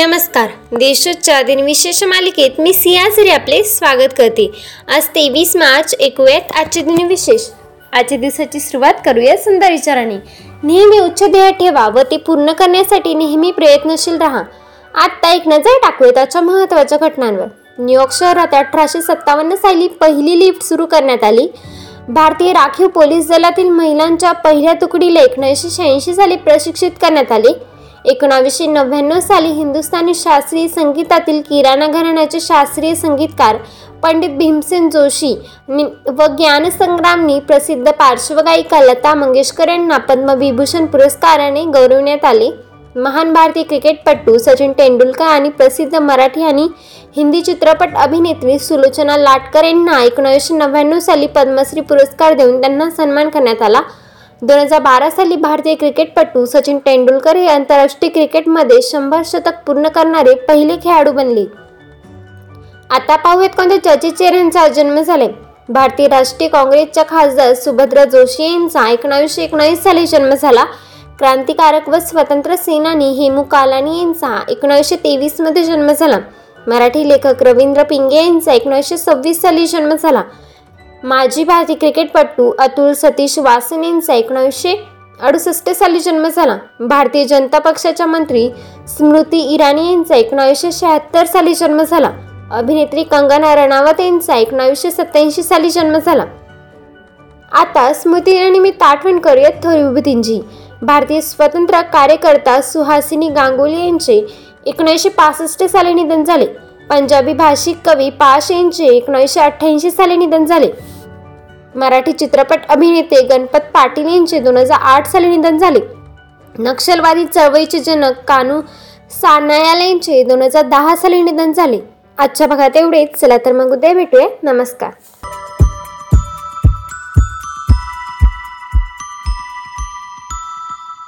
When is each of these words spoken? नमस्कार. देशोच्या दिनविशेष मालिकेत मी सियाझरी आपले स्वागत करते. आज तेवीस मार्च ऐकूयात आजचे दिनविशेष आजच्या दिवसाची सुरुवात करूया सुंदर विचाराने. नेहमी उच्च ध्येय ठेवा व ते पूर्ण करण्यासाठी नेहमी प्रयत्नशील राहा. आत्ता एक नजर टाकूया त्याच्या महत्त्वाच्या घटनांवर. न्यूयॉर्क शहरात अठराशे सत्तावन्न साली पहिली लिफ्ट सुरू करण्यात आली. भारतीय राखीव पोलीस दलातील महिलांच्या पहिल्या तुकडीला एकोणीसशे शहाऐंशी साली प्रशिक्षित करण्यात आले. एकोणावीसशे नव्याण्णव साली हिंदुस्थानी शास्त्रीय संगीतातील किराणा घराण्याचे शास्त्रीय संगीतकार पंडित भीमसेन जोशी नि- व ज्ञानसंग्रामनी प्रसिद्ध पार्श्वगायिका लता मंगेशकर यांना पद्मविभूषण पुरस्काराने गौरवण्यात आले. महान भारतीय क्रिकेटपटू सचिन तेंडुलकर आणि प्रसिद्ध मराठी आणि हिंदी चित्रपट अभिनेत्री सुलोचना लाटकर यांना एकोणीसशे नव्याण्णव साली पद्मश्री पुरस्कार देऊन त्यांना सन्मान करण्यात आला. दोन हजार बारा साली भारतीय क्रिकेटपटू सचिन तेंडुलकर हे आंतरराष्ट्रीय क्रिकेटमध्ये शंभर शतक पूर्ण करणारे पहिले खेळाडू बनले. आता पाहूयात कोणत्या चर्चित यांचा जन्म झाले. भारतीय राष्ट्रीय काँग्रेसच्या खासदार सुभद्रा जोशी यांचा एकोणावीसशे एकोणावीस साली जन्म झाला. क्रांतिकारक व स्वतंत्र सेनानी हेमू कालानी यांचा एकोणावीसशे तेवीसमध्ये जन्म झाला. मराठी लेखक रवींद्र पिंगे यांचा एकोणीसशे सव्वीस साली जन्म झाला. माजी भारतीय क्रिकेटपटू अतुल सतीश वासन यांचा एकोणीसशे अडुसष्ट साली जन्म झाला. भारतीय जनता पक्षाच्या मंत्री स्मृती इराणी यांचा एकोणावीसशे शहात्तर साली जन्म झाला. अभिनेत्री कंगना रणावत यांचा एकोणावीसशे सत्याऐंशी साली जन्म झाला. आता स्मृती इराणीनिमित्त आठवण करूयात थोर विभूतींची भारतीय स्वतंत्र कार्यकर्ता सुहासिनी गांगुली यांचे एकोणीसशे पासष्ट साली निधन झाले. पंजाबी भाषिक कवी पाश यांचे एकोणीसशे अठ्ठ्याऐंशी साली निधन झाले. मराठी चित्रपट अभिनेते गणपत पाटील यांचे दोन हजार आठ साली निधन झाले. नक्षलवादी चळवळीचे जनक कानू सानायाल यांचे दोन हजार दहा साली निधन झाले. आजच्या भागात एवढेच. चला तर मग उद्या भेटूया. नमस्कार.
नमस्कार. 0.00 0.50
देशोच्या 0.72 1.40
दिनविशेष 1.42 2.02
मालिकेत 2.04 2.60
मी 2.60 2.72
सियाझरी 2.72 3.30
आपले 3.30 3.62
स्वागत 3.64 4.12
करते. 4.18 4.46
आज 4.88 5.08
तेवीस 5.08 5.56
मार्च 5.56 5.94
ऐकूयात 6.00 6.52
आजचे 6.52 6.80
दिनविशेष 6.80 7.40
आजच्या 7.92 8.18
दिवसाची 8.18 8.60
सुरुवात 8.60 8.94
करूया 9.04 9.36
सुंदर 9.36 9.70
विचाराने. 9.70 10.16
नेहमी 10.62 10.98
उच्च 10.98 11.22
ध्येय 11.24 11.50
ठेवा 11.50 11.88
व 11.88 12.02
ते 12.02 12.16
पूर्ण 12.16 12.52
करण्यासाठी 12.52 13.14
नेहमी 13.14 13.50
प्रयत्नशील 13.50 14.16
राहा. 14.16 14.42
आत्ता 14.94 15.32
एक 15.32 15.48
नजर 15.48 15.78
टाकूया 15.78 16.10
त्याच्या 16.10 16.40
महत्त्वाच्या 16.40 16.98
घटनांवर. 16.98 17.46
न्यूयॉर्क 17.78 18.12
शहरात 18.12 18.54
अठराशे 18.54 19.02
सत्तावन्न 19.02 19.54
साली 19.54 19.88
पहिली 19.88 20.38
लिफ्ट 20.38 20.62
सुरू 20.62 20.86
करण्यात 20.86 21.24
आली. 21.24 21.48
भारतीय 22.08 22.52
राखीव 22.52 22.88
पोलीस 22.88 23.28
दलातील 23.28 23.68
महिलांच्या 23.68 24.32
पहिल्या 24.32 24.72
तुकडीला 24.72 25.20
एकोणीसशे 25.20 25.70
शहाऐंशी 25.70 26.14
साली 26.14 26.36
प्रशिक्षित 26.36 26.90
करण्यात 27.02 27.32
आले. 27.32 27.52
एकोणावीसशे 28.04 28.66
नव्याण्णव 28.66 29.20
साली 29.20 29.48
हिंदुस्थानी 29.48 30.14
शास्त्रीय 30.14 30.68
संगीतातील 30.68 31.40
किराणा 31.40 31.86
घराण्याचे 31.86 32.40
शास्त्रीय 32.40 32.94
संगीतकार 32.94 33.56
पंडित 34.02 34.30
भीमसेन 34.30 34.90
जोशी 34.90 35.38
नि- 35.68 35.86
व 36.06 36.26
ज्ञानसंग्रामनी 36.26 37.40
प्रसिद्ध 37.40 37.90
पार्श्वगायिका 37.90 38.80
लता 38.80 39.14
मंगेशकर 39.14 39.68
यांना 39.68 39.96
पद्मविभूषण 39.96 40.86
पुरस्काराने 40.86 41.64
गौरवण्यात 41.64 42.24
आले. 42.24 42.50
महान 42.96 43.32
भारतीय 43.32 43.62
क्रिकेटपटू 43.62 44.38
सचिन 44.38 44.72
तेंडुलकर 44.72 45.24
आणि 45.24 45.48
प्रसिद्ध 45.48 45.94
मराठी 45.94 46.42
आणि 46.42 46.68
हिंदी 47.16 47.40
चित्रपट 47.40 47.94
अभिनेत्री 47.96 48.58
सुलोचना 48.58 49.16
लाटकर 49.16 49.64
यांना 49.64 50.02
एकोणीसशे 50.02 50.54
नव्याण्णव 50.54 50.98
साली 50.98 51.26
पद्मश्री 51.26 51.80
पुरस्कार 51.80 52.32
देऊन 52.32 52.60
त्यांना 52.60 52.90
सन्मान 52.90 53.28
करण्यात 53.28 53.62
आला. 53.62 53.80
दोन 54.42 54.58
हजार 54.58 54.80
बारा 54.80 55.08
साली 55.10 55.36
भारतीय 55.36 55.74
क्रिकेटपटू 55.74 56.44
सचिन 56.46 56.78
तेंडुलकर 56.78 57.36
हे 57.36 57.46
आंतरराष्ट्रीय 57.46 58.10
क्रिकेटमध्ये 58.10 58.80
शंभर 58.82 59.22
शतक 59.24 59.58
पूर्ण 59.66 59.88
करणारे 59.88 60.34
पहिले 60.34 60.76
खेळाडू 60.76 61.12
बनले. 61.12 61.44
आता 62.90 63.16
पाहूयात 63.16 63.56
कोणत्या 63.56 63.78
चर्चित 63.84 64.22
यांचा 64.22 64.66
जन्म 64.68 65.00
झाले. 65.00 65.28
भारतीय 65.68 66.08
राष्ट्रीय 66.08 66.48
काँग्रेसच्या 66.48 67.04
खासदार 67.08 67.54
सुभद्रा 67.54 68.04
जोशी 68.04 68.44
यांचा 68.44 68.88
एकोणावीसशे 68.88 69.44
एकोणावीस 69.44 69.82
साली 69.82 70.06
जन्म 70.06 70.34
झाला. 70.34 70.64
क्रांतिकारक 71.18 71.88
व 71.88 71.98
स्वतंत्र 71.98 72.56
सेनानी 72.56 73.12
हेमू 73.12 73.42
कालानी 73.42 73.98
यांचा 73.98 74.38
एकोणावीसशे 74.48 74.96
तेवीसमध्ये 74.96 75.64
जन्म 75.64 75.92
झाला. 75.92 76.18
मराठी 76.68 77.08
लेखक 77.08 77.42
रवींद्र 77.42 77.82
पिंगे 77.82 78.16
यांचा 78.16 78.52
एकोणीसशे 78.52 78.96
सव्वीस 78.96 79.42
साली 79.42 79.66
जन्म 79.66 79.94
झाला. 79.94 80.22
माजी 81.04 81.44
भारतीय 81.44 81.76
क्रिकेटपटू 81.76 82.50
अतुल 82.58 82.92
सतीश 82.92 83.38
वासन 83.38 83.84
यांचा 83.84 84.14
एकोणीसशे 84.14 84.74
अडुसष्ट 85.20 85.70
साली 85.70 86.00
जन्म 86.00 86.26
झाला. 86.28 86.56
भारतीय 86.80 87.24
जनता 87.24 87.58
पक्षाच्या 87.58 88.06
मंत्री 88.06 88.48
स्मृती 88.88 89.38
इराणी 89.54 89.86
यांचा 89.86 90.16
एकोणावीसशे 90.16 90.72
शहात्तर 90.72 91.26
साली 91.26 91.54
जन्म 91.54 91.82
झाला. 91.82 92.10
अभिनेत्री 92.52 93.02
कंगना 93.02 93.54
रणावत 93.54 94.00
यांचा 94.00 94.36
एकोणावीसशे 94.36 94.90
सत्याऐंशी 94.90 95.42
साली 95.42 95.70
जन्म 95.70 95.98
झाला. 95.98 96.24
आता 97.52 97.92
स्मृती 97.92 98.30
इराणीनिमित्त 98.30 98.82
आठवण 98.82 99.18
करूयात 99.18 99.62
थोर 99.64 99.76
विभूतींची 99.76 100.40
भारतीय 100.82 101.20
स्वतंत्र 101.20 101.80
कार्यकर्ता 101.82 102.60
सुहासिनी 102.62 103.28
गांगुली 103.28 103.84
यांचे 103.84 104.24
एकोणीसशे 104.66 105.08
पासष्ट 105.08 105.64
साली 105.64 105.92
निधन 105.94 106.24
झाले. 106.24 106.46
पंजाबी 106.90 107.32
भाषिक 107.32 107.76
कवी 107.84 108.08
पाश 108.10 108.50
यांचे 108.50 108.86
एकोणीसशे 108.86 109.40
अठ्ठ्याऐंशी 109.40 109.90
साली 109.90 110.16
निधन 110.16 110.44
झाले. 110.44 110.70
मराठी 111.74 112.12
चित्रपट 112.12 112.60
अभिनेते 112.68 113.22
गणपत 113.22 113.70
पाटील 113.74 114.06
यांचे 114.06 114.40
दोन 114.40 114.56
हजार 114.56 114.78
आठ 114.80 115.06
साली 115.06 115.28
निधन 115.28 115.58
झाले. 115.58 115.80
नक्षलवादी 116.58 117.24
चळवळीचे 117.24 117.78
जनक 117.78 118.12
कानू 118.28 118.60
सानायाल 119.10 119.80
यांचे 119.80 120.22
दोन 120.22 120.42
हजार 120.42 120.66
दहा 120.66 120.96
साली 120.96 121.22
निधन 121.22 121.52
झाले. 121.52 121.80
आजच्या 122.18 122.46
भागात 122.46 122.76
एवढेच. 122.76 123.20
चला 123.20 123.36
तर 123.36 123.52
मग 123.52 123.72
उद्या 123.72 123.94
भेटूया. 123.94 124.26
नमस्कार. 124.42 124.90